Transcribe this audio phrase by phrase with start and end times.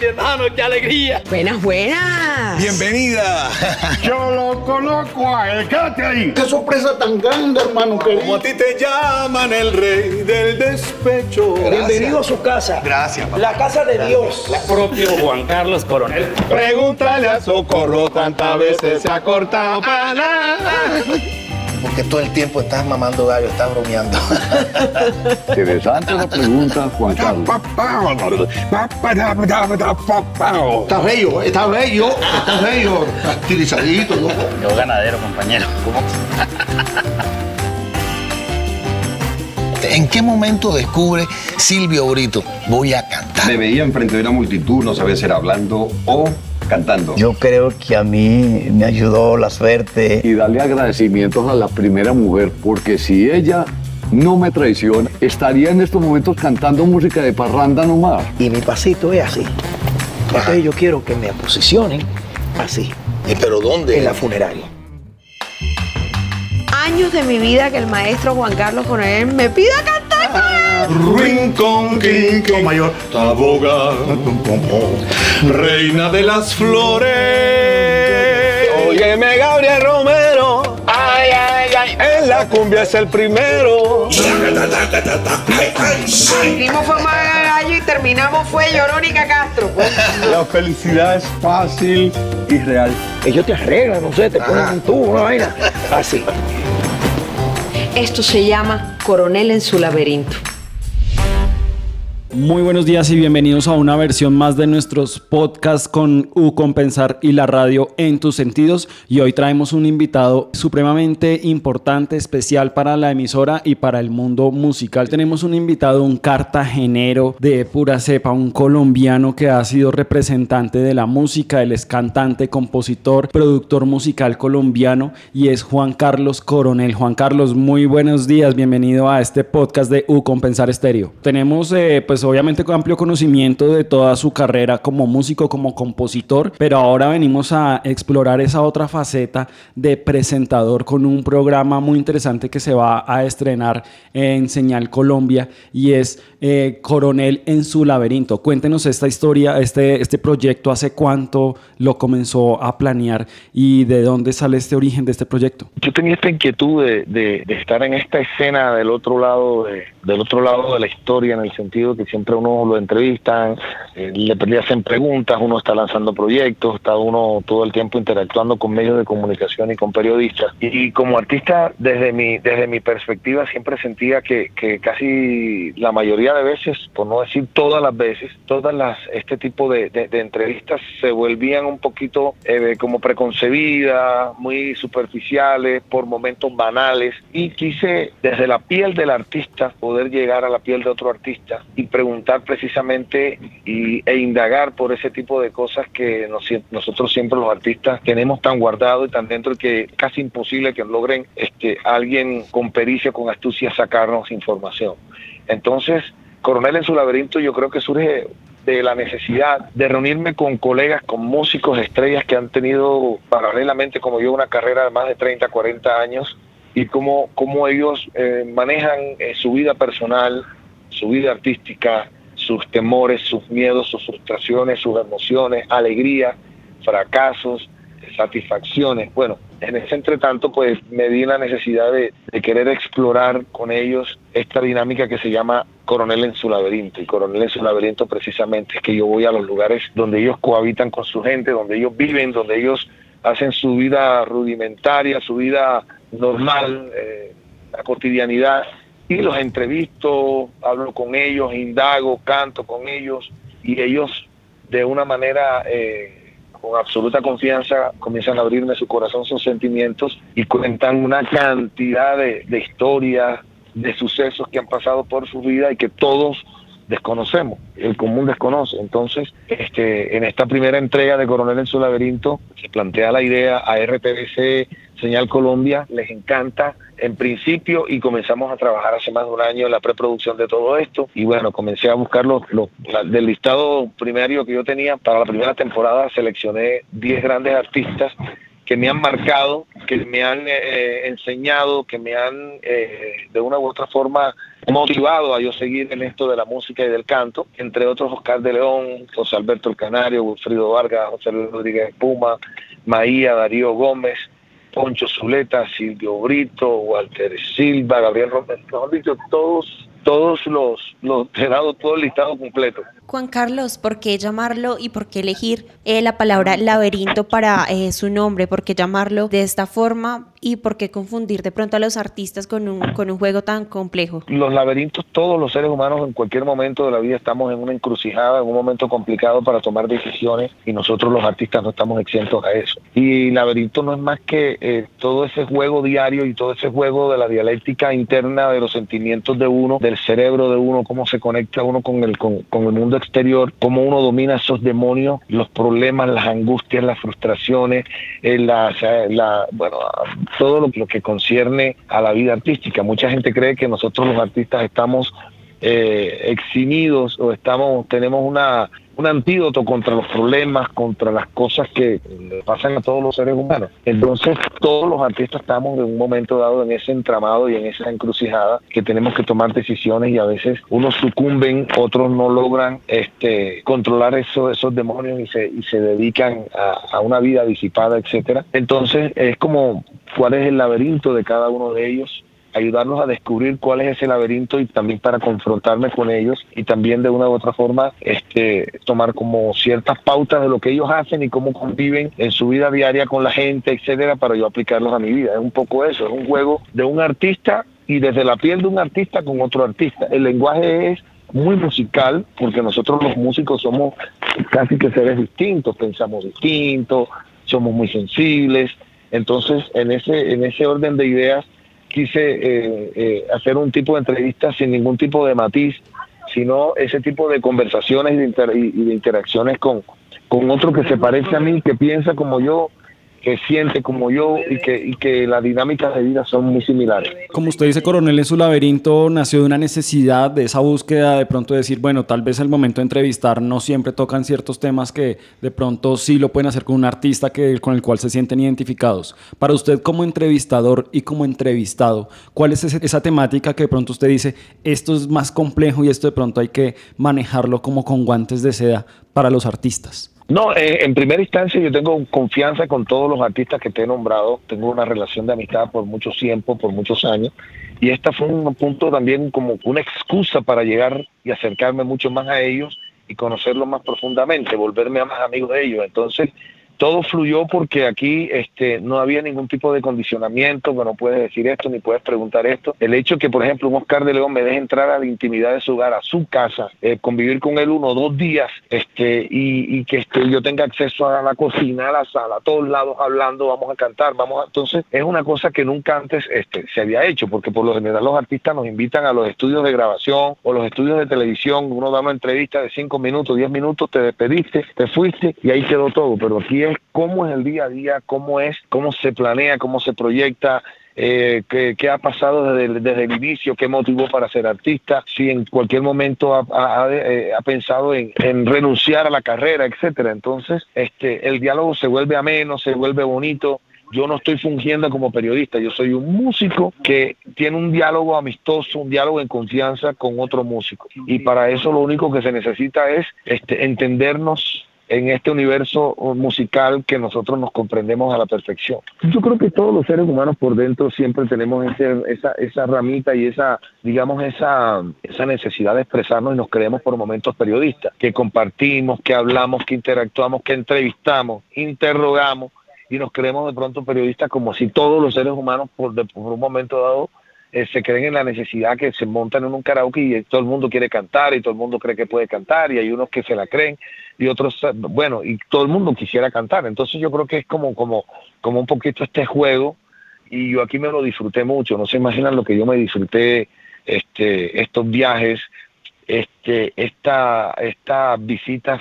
[0.00, 1.22] Carlos, mi hermano, qué alegría.
[1.28, 2.58] Buenas, buenas.
[2.58, 3.50] Bienvenida.
[4.02, 5.68] Yo lo conozco a él.
[5.68, 6.32] Quédate ahí.
[6.34, 11.54] Qué sorpresa tan grande, hermano Como a ti te llaman el rey del despecho.
[11.54, 12.80] Bienvenido a su casa.
[12.82, 13.38] Gracias, papá.
[13.38, 14.50] La casa de Dios.
[14.66, 16.26] propio Juan Carlos Coronel.
[16.48, 21.39] Pregúntale a Socorro tantas veces se ha cortado para nada.
[21.82, 24.18] Porque todo el tiempo estás mamando gallo, estás bromeando.
[25.48, 27.48] Interesante la pregunta, Juan Carlos.
[30.82, 33.06] Está bello, está bello, está bello.
[33.06, 34.34] Está estilizadito, loco.
[34.62, 35.66] Yo ganadero, compañero.
[39.82, 42.44] ¿En qué momento descubre Silvio Brito?
[42.68, 43.46] Voy a cantar.
[43.46, 46.28] Me veía enfrente de una multitud, no sabía si era hablando o
[46.70, 47.14] cantando.
[47.16, 50.22] Yo creo que a mí me ayudó la suerte.
[50.24, 53.66] Y darle agradecimientos a la primera mujer, porque si ella
[54.10, 58.24] no me traiciona, estaría en estos momentos cantando música de parranda nomás.
[58.38, 59.42] Y mi pasito es así.
[60.28, 62.00] Entonces yo quiero que me posicionen
[62.58, 62.90] así,
[63.28, 63.98] ¿Y pero dónde?
[63.98, 64.64] en la funeraria.
[66.86, 69.99] Años de mi vida que el maestro Juan Carlos Coronel me pida cantar.
[71.16, 73.92] Rincón, Quincón mayor, taboga,
[75.48, 77.10] reina de las flores.
[78.88, 80.76] Óyeme, Gabriel Romero.
[80.86, 81.98] Ay, ay, ay.
[82.18, 84.08] En la cumbia es el primero.
[86.06, 89.68] Hicimos fue más gallo y terminamos fue Llorónica Castro.
[89.68, 89.90] pues.
[90.30, 92.12] La felicidad es fácil
[92.48, 92.90] y real.
[93.24, 95.54] Ellos te arreglan, no sé, te ponen un tubo, una vaina.
[95.92, 96.24] Así.
[97.94, 100.49] Esto se llama Coronel en su laberinto.
[102.32, 107.18] Muy buenos días y bienvenidos a una versión más de nuestros podcasts con U Compensar
[107.22, 108.88] y la radio en tus sentidos.
[109.08, 114.52] Y hoy traemos un invitado supremamente importante, especial para la emisora y para el mundo
[114.52, 115.08] musical.
[115.08, 120.94] Tenemos un invitado, un cartagenero de pura cepa, un colombiano que ha sido representante de
[120.94, 126.94] la música, él es cantante, compositor, productor musical colombiano y es Juan Carlos Coronel.
[126.94, 131.12] Juan Carlos, muy buenos días, bienvenido a este podcast de U Compensar Estéreo.
[131.22, 136.52] Tenemos eh, pues obviamente con amplio conocimiento de toda su carrera como músico, como compositor,
[136.58, 142.48] pero ahora venimos a explorar esa otra faceta de presentador con un programa muy interesante
[142.48, 148.38] que se va a estrenar en Señal Colombia y es eh, Coronel en su laberinto.
[148.38, 154.32] Cuéntenos esta historia, este, este proyecto, hace cuánto lo comenzó a planear y de dónde
[154.32, 155.68] sale este origen de este proyecto.
[155.82, 160.20] yo tenía esta inquietud de, de- estar en esta escena del otro lado de, del
[160.20, 163.56] otro lado de la historia en el sentido que siempre uno lo entrevistan
[163.94, 168.56] eh, le, le hacen preguntas uno está lanzando proyectos está uno todo el tiempo interactuando
[168.56, 173.46] con medios de comunicación y con periodistas y, como artista desde mi desde mi perspectiva
[173.50, 178.30] siempre sentía que, que casi la mayoría de veces por no decir todas las veces
[178.46, 185.82] todas las este tipo de, entrevistas se volvían un poquito eh, como preconcebidas muy superficiales
[185.88, 187.14] por momentos banales.
[187.32, 191.64] Y quise desde la piel del artista poder llegar a la piel de otro artista
[191.76, 197.38] y preguntar precisamente y, e indagar por ese tipo de cosas que nos- nosotros siempre
[197.38, 202.44] los artistas tenemos tan guardado y tan dentro que casi imposible que logren este alguien
[202.50, 204.94] con pericia con astucia sacarnos información.
[205.48, 206.04] Entonces
[206.42, 208.28] Coronel en su laberinto yo creo que surge
[208.64, 214.20] de la necesidad de reunirme con colegas, con músicos estrellas que han tenido paralelamente como
[214.20, 216.36] yo una carrera de más de 30, 40 años
[216.74, 220.44] y cómo, cómo ellos eh, manejan eh, su vida personal,
[220.90, 226.36] su vida artística, sus temores, sus miedos, sus frustraciones, sus emociones, alegría,
[226.84, 227.68] fracasos,
[228.16, 229.12] satisfacciones.
[229.14, 234.60] Bueno, en ese entretanto, pues me di la necesidad de, querer explorar con ellos esta
[234.60, 237.00] dinámica que se llama Coronel en su laberinto.
[237.00, 240.38] Y Coronel en su laberinto precisamente es que yo voy a los lugares donde ellos
[240.40, 242.88] cohabitan con su gente, donde ellos viven, donde ellos
[243.22, 247.34] hacen su vida rudimentaria, su vida normal, eh,
[247.72, 248.64] la cotidianidad,
[249.08, 253.30] y los entrevisto, hablo con ellos, indago, canto con ellos,
[253.62, 254.28] y ellos
[254.68, 256.19] de una manera eh,
[256.60, 262.44] con absoluta confianza comienzan a abrirme su corazón, sus sentimientos y cuentan una cantidad de,
[262.46, 263.40] de historias,
[263.74, 266.44] de sucesos que han pasado por su vida y que todos
[266.90, 268.76] desconocemos, el común desconoce.
[268.78, 273.58] Entonces, este, en esta primera entrega de Coronel en su laberinto, se plantea la idea
[273.58, 274.68] a RTBC,
[275.00, 279.64] Señal Colombia, les encanta en principio y comenzamos a trabajar hace más de un año
[279.64, 283.24] en la preproducción de todo esto y bueno, comencé a buscar los, los- la- del
[283.24, 288.12] listado primario que yo tenía para la primera temporada, seleccioné 10 grandes artistas
[288.66, 293.58] que me han marcado, que me han eh, enseñado, que me han eh, de una
[293.58, 294.34] u otra forma
[294.68, 298.40] motivado a yo seguir en esto de la música y del canto, entre otros Oscar
[298.40, 302.36] de León, José Alberto el Canario, Wilfrido Vargas, José Luis Rodríguez Puma,
[302.86, 304.18] Maía, Darío Gómez,
[304.72, 311.46] Poncho Zuleta, Silvio Brito, Walter Silva, Gabriel Romero, mejor dicho, todos todos los, los he
[311.48, 312.82] dado todo el listado completo.
[313.10, 317.90] Juan Carlos, ¿por qué llamarlo y por qué elegir eh, la palabra laberinto para eh,
[317.90, 318.46] su nombre?
[318.46, 322.46] ¿Por qué llamarlo de esta forma y por qué confundir de pronto a los artistas
[322.46, 324.22] con un, con un juego tan complejo?
[324.28, 327.72] Los laberintos, todos los seres humanos en cualquier momento de la vida estamos en una
[327.72, 332.44] encrucijada, en un momento complicado para tomar decisiones y nosotros los artistas no estamos exentos
[332.44, 332.80] a eso.
[332.94, 337.10] Y laberinto no es más que eh, todo ese juego diario y todo ese juego
[337.10, 341.18] de la dialéctica interna de los sentimientos de uno, del cerebro de uno, cómo se
[341.18, 345.48] conecta uno con el, con, con el mundo exterior, cómo uno domina esos demonios, los
[345.48, 347.84] problemas, las angustias, las frustraciones,
[348.22, 348.74] eh, la,
[349.08, 349.76] la, bueno,
[350.38, 352.82] todo lo, que concierne a la vida artística.
[352.82, 355.12] Mucha gente cree que nosotros los artistas estamos
[355.60, 358.70] eh, eximidos o estamos tenemos una
[359.00, 363.34] un antídoto contra los problemas, contra las cosas que le pasan a todos los seres
[363.34, 363.70] humanos.
[363.86, 367.88] Entonces, todos los artistas estamos en un momento dado en ese entramado y en esa
[367.88, 373.62] encrucijada que tenemos que tomar decisiones y a veces unos sucumben, otros no logran este,
[373.64, 378.44] controlar eso, esos demonios y se, y se dedican a, a una vida disipada, etcétera.
[378.52, 379.82] Entonces, es como
[380.14, 382.22] cuál es el laberinto de cada uno de ellos
[382.54, 387.02] ayudarlos a descubrir cuál es ese laberinto y también para confrontarme con ellos y también
[387.02, 391.22] de una u otra forma este, tomar como ciertas pautas de lo que ellos hacen
[391.22, 394.98] y cómo conviven en su vida diaria con la gente, etcétera, para yo aplicarlos a
[394.98, 395.32] mi vida.
[395.32, 398.68] Es un poco eso, es un juego de un artista y desde la piel de
[398.68, 400.06] un artista con otro artista.
[400.10, 401.00] El lenguaje es
[401.32, 403.94] muy musical porque nosotros los músicos somos
[404.50, 407.08] casi que seres distintos, pensamos distintos,
[407.44, 408.70] somos muy sensibles.
[409.10, 411.44] Entonces, en ese, en ese orden de ideas,
[411.90, 415.76] quise eh, eh, hacer un tipo de entrevista sin ningún tipo de matiz,
[416.32, 419.82] sino ese tipo de conversaciones y de, y de interacciones con,
[420.28, 422.70] con otro que se parece a mí, que piensa como yo,
[423.22, 427.12] que siente como yo y que, y que las dinámicas de vida son muy similares.
[427.32, 431.26] Como usted dice, coronel, en su laberinto nació de una necesidad, de esa búsqueda de
[431.26, 435.18] pronto decir, bueno, tal vez el momento de entrevistar no siempre tocan ciertos temas que
[435.40, 438.40] de pronto sí lo pueden hacer con un artista que, con el cual se sienten
[438.40, 439.14] identificados.
[439.38, 444.08] Para usted como entrevistador y como entrevistado, ¿cuál es esa temática que de pronto usted
[444.08, 444.34] dice,
[444.64, 448.52] esto es más complejo y esto de pronto hay que manejarlo como con guantes de
[448.52, 450.09] seda para los artistas?
[450.30, 453.86] No, eh, en primera instancia yo tengo confianza con todos los artistas que te he
[453.88, 457.32] nombrado, tengo una relación de amistad por mucho tiempo, por muchos años,
[457.80, 462.28] y esta fue un punto también como una excusa para llegar y acercarme mucho más
[462.28, 462.78] a ellos
[463.08, 465.84] y conocerlos más profundamente, volverme a más amigo de ellos.
[465.84, 466.30] Entonces,
[466.80, 471.46] todo fluyó porque aquí este, no había ningún tipo de condicionamiento, que no puedes decir
[471.46, 472.74] esto ni puedes preguntar esto.
[472.80, 475.52] El hecho que, por ejemplo, un Oscar de León me deje entrar a la intimidad
[475.52, 479.28] de su hogar, a su casa, eh, convivir con él uno o dos días este,
[479.28, 482.96] y, que este, yo tenga acceso a la cocina, a la sala, a todos lados
[482.98, 484.46] hablando, vamos a cantar, vamos a...
[484.46, 488.02] Entonces, es una cosa que nunca antes este, se había hecho, porque por lo general
[488.02, 491.90] los artistas nos invitan a los estudios de grabación o los estudios de televisión, uno
[491.90, 495.90] da una entrevista de cinco minutos, diez minutos, te despediste, te fuiste y ahí quedó
[495.90, 499.58] todo, pero aquí es cómo es el día a día, cómo es, cómo se planea,
[499.58, 500.62] cómo se proyecta,
[500.96, 505.46] eh, qué, ha pasado desde, desde, el inicio, qué motivó para ser artista, si en
[505.46, 508.12] cualquier momento ha, eh, pensado en,
[508.44, 510.10] renunciar a la carrera, etcétera.
[510.10, 513.60] Entonces, este, el diálogo se vuelve ameno, se vuelve bonito.
[513.92, 518.78] Yo no estoy fungiendo como periodista, yo soy un músico que tiene un diálogo amistoso,
[518.78, 520.88] un diálogo en confianza con otro músico.
[521.06, 526.84] Y para eso lo único que se necesita es este, entendernos en este universo musical
[526.84, 528.80] que nosotros nos comprendemos a la perfección.
[529.02, 533.26] Yo creo que todos los seres humanos por dentro siempre tenemos esa, esa ramita y
[533.26, 539.00] esa, digamos, esa, esa necesidad de expresarnos y nos creemos por momentos periodistas, que compartimos,
[539.00, 542.50] que hablamos, que interactuamos, que entrevistamos, interrogamos
[542.90, 546.40] y nos creemos de pronto periodistas como si todos los seres humanos por, por un
[546.40, 547.10] momento dado
[547.52, 550.46] eh, se creen en la necesidad que se montan en un karaoke y todo el
[550.46, 553.24] mundo quiere cantar y todo el mundo cree que puede cantar y hay unos que
[553.24, 553.76] se la creen
[554.18, 556.66] y otros, bueno, y todo el mundo quisiera cantar.
[556.66, 558.04] Entonces yo creo que es como, como,
[558.40, 559.76] como un poquito este juego
[560.28, 561.76] y yo aquí me lo disfruté mucho.
[561.76, 563.48] No se imaginan lo que yo me disfruté
[563.84, 565.40] este, estos viajes,
[566.06, 568.80] este, esta, estas visitas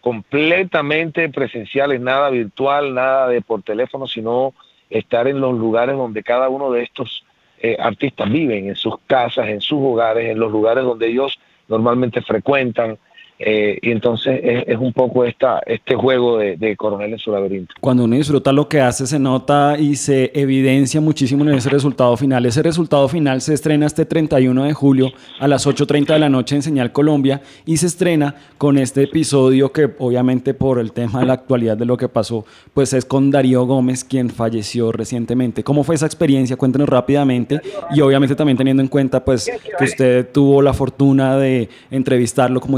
[0.00, 4.54] completamente presenciales, nada virtual, nada de por teléfono, sino
[4.88, 7.24] estar en los lugares donde cada uno de estos
[7.60, 11.38] eh, artistas viven, en sus casas, en sus hogares, en los lugares donde ellos
[11.68, 12.98] normalmente frecuentan,
[13.42, 17.74] Eh, y entonces es, un poco esta, este juego de, Coronel en su laberinto.
[17.80, 22.14] Cuando uno disfruta lo que hace, se nota y se evidencia muchísimo en ese resultado
[22.18, 22.44] final.
[22.44, 26.54] Ese resultado final se estrena este 31 de julio a las 8.30 de la noche
[26.54, 31.26] en Señal Colombia y se estrena con este episodio que obviamente por el tema de
[31.26, 32.44] la actualidad de lo que pasó,
[32.74, 35.64] pues es con Darío Gómez, quien falleció recientemente.
[35.64, 36.58] ¿Cómo fue esa experiencia?
[36.58, 37.60] Cuéntenos rápidamente
[37.94, 42.76] y obviamente también teniendo en cuenta pues que usted tuvo la fortuna de entrevistarlo como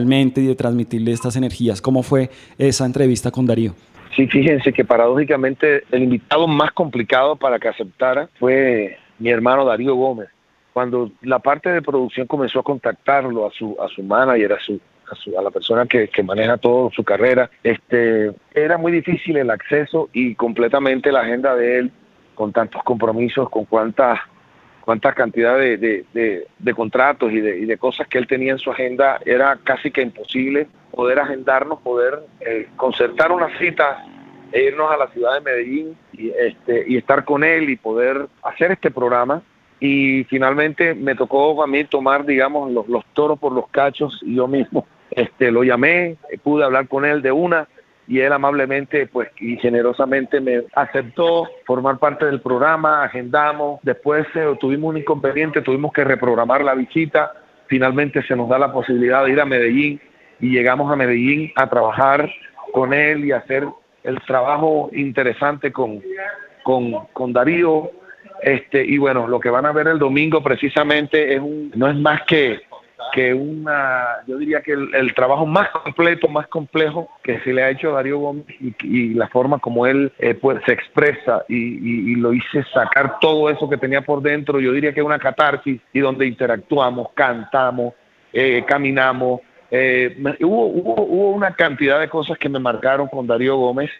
[0.00, 1.82] y de transmitirle estas energías.
[1.82, 3.74] ¿Cómo fue esa entrevista con Darío?
[4.16, 9.94] Sí, fíjense que paradójicamente el invitado más complicado para que aceptara fue mi hermano Darío
[9.94, 10.28] Gómez.
[10.72, 14.80] Cuando la parte de producción comenzó a contactarlo a su a su manager, a su
[15.38, 20.08] a, la persona que, que, maneja toda su carrera, este, era muy difícil el acceso
[20.12, 21.92] y completamente la agenda de él,
[22.34, 24.18] con tantos compromisos, con cuántas
[24.84, 25.76] cuánta cantidad de,
[26.12, 30.02] de, contratos y, y de, cosas que él tenía en su agenda, era casi que
[30.02, 34.04] imposible poder agendarnos, poder eh, concertar una cita
[34.52, 38.26] e irnos a la ciudad de Medellín y, este, y estar con él y poder
[38.42, 39.42] hacer este programa.
[39.80, 44.36] Y finalmente me tocó a mí tomar, digamos, los, los toros por los cachos y
[44.36, 47.68] yo mismo este, lo llamé, pude hablar con él de una
[48.06, 54.56] y él amablemente pues y generosamente me aceptó formar parte del programa, agendamos, después eh,
[54.60, 57.32] tuvimos un inconveniente, tuvimos que reprogramar la visita,
[57.66, 60.00] finalmente se nos da la posibilidad de ir a Medellín
[60.40, 62.28] y llegamos a Medellín a trabajar
[62.72, 63.66] con él y hacer
[64.02, 66.02] el trabajo interesante con,
[66.64, 67.90] con, con Darío.
[68.42, 71.96] Este, y bueno, lo que van a ver el domingo precisamente es un, no es
[71.96, 72.60] más que
[73.12, 77.70] que una, yo diría que el, trabajo más completo, más complejo que se le ha
[77.70, 82.32] hecho a Darío Gómez y, la forma como él eh, pues, se expresa y, lo
[82.32, 86.26] hice sacar todo eso que tenía por dentro, yo diría que una catarsis y donde
[86.26, 87.94] interactuamos, cantamos,
[88.32, 89.40] eh, caminamos.
[89.70, 93.90] Eh, hubo, hubo, hubo una cantidad de cosas que me marcaron con Darío Gómez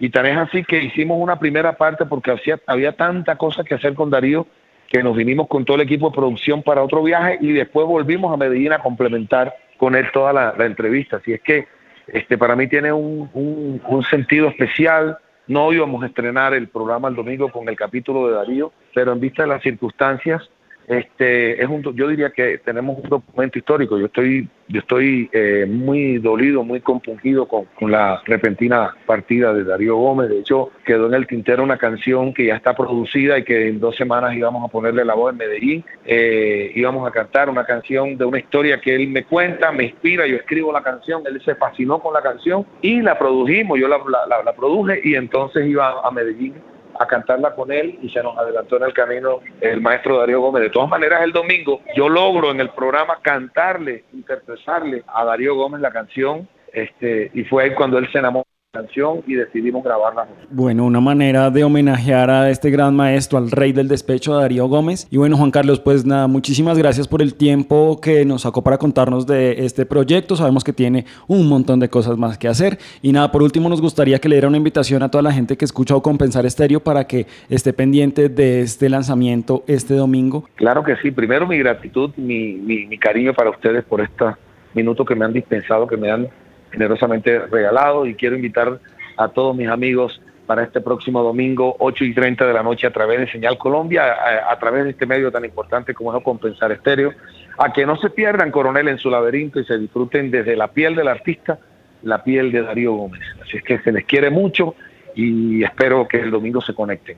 [0.00, 3.74] y tan es así que hicimos una primera parte porque hacía, había tanta cosa que
[3.74, 4.46] hacer con Darío
[4.90, 8.34] que nos vinimos con todo el equipo de producción para otro viaje y después volvimos
[8.34, 11.18] a Medellín a complementar con él toda la, entrevista.
[11.18, 11.68] Así es que
[12.08, 15.16] este, para mí tiene un, un, sentido especial.
[15.46, 19.20] No íbamos a estrenar el programa el domingo con el capítulo de Darío, pero en
[19.20, 20.50] vista de las circunstancias,
[20.88, 23.96] este, es un, yo diría que tenemos un documento histórico.
[23.96, 29.96] Yo estoy, yo estoy eh, muy dolido, muy compungido con, la repentina partida de Darío
[29.96, 30.28] Gómez.
[30.28, 33.80] De hecho, quedó en el tintero una canción que ya está producida y que en
[33.80, 35.84] dos semanas íbamos a ponerle la voz en Medellín.
[36.04, 40.26] Eh, íbamos a cantar una canción de una historia que él me cuenta, me inspira,
[40.26, 43.98] yo escribo la canción, él se fascinó con la canción y la produjimos, yo la,
[44.44, 46.54] la produje y entonces iba a Medellín
[47.00, 50.64] a cantarla con él y se nos adelantó en el camino el maestro Darío Gómez.
[50.64, 55.80] De todas maneras, el domingo yo logro en el programa cantarle, interpretarle a Darío Gómez
[55.80, 60.28] la canción este, y fue ahí cuando él se enamoró canción y decidimos grabarla.
[60.48, 65.08] Bueno, una manera de homenajear a este gran maestro, al rey del despecho, Darío Gómez.
[65.10, 68.78] Y bueno, Juan Carlos, pues nada, muchísimas gracias por el tiempo que nos sacó para
[68.78, 70.36] contarnos de este proyecto.
[70.36, 72.78] Sabemos que tiene un montón de cosas más que hacer.
[73.02, 75.56] Y nada, por último, nos gustaría que le diera una invitación a toda la gente
[75.56, 80.44] que escucha o Compensar Estéreo para que esté pendiente de este lanzamiento este domingo.
[80.54, 81.10] Claro que sí.
[81.10, 84.36] Primero, mi gratitud, mi, mi, mi cariño para ustedes por estos
[84.74, 86.28] minutos que me han dispensado, que me han
[86.70, 88.78] generosamente regalado y quiero invitar
[89.16, 92.92] a todos mis amigos para este próximo domingo, 8 y 30 de la noche, a
[92.92, 94.16] través de Señal Colombia,
[94.50, 97.12] a, través de este medio tan importante como es Compensar Estéreo,
[97.56, 100.96] a que no se pierdan Coronel en su laberinto y se disfruten desde la piel
[100.96, 101.60] del artista,
[102.02, 103.22] la piel de Darío Gómez.
[103.40, 104.74] Así es que se les quiere mucho
[105.14, 107.16] y espero que el domingo se conecten.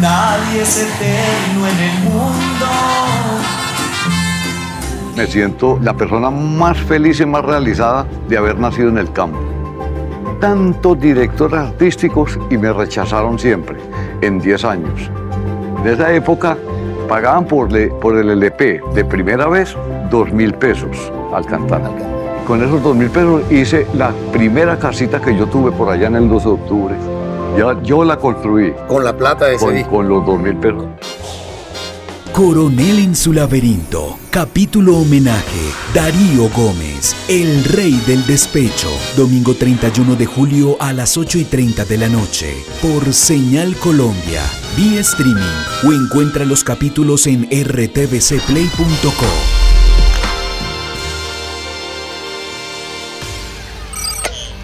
[0.00, 3.61] Nadie es eterno en el mundo
[5.16, 9.38] me siento la persona más feliz y más realizada de haber nacido en el campo.
[10.40, 13.76] Tantos directores artísticos y me rechazaron siempre,
[14.20, 15.10] en 10 años.
[15.84, 16.56] De esa época
[17.08, 17.68] pagaban por,
[18.00, 19.76] por el LP de primera vez
[20.10, 21.82] 2 mil pesos al cantar.
[22.46, 26.16] Con esos 2 mil pesos hice la primera casita que yo tuve por allá en
[26.16, 26.94] el 2 de octubre.
[27.56, 28.72] Ya, yo la construí.
[28.88, 30.86] ¿Con la plata de ese con, con los 2 mil pesos.
[32.32, 34.18] Coronel en su laberinto.
[34.30, 35.60] Capítulo homenaje.
[35.92, 38.88] Darío Gómez, el rey del despecho.
[39.18, 42.54] Domingo 31 de julio a las 8 y 30 de la noche.
[42.80, 44.42] Por Señal Colombia.
[44.78, 45.42] Vía streaming.
[45.84, 49.26] O encuentra los capítulos en rtvcplay.co.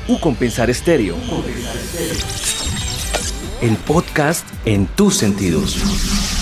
[0.09, 1.17] U Compensar Estéreo.
[3.61, 6.38] El podcast en tus sentidos.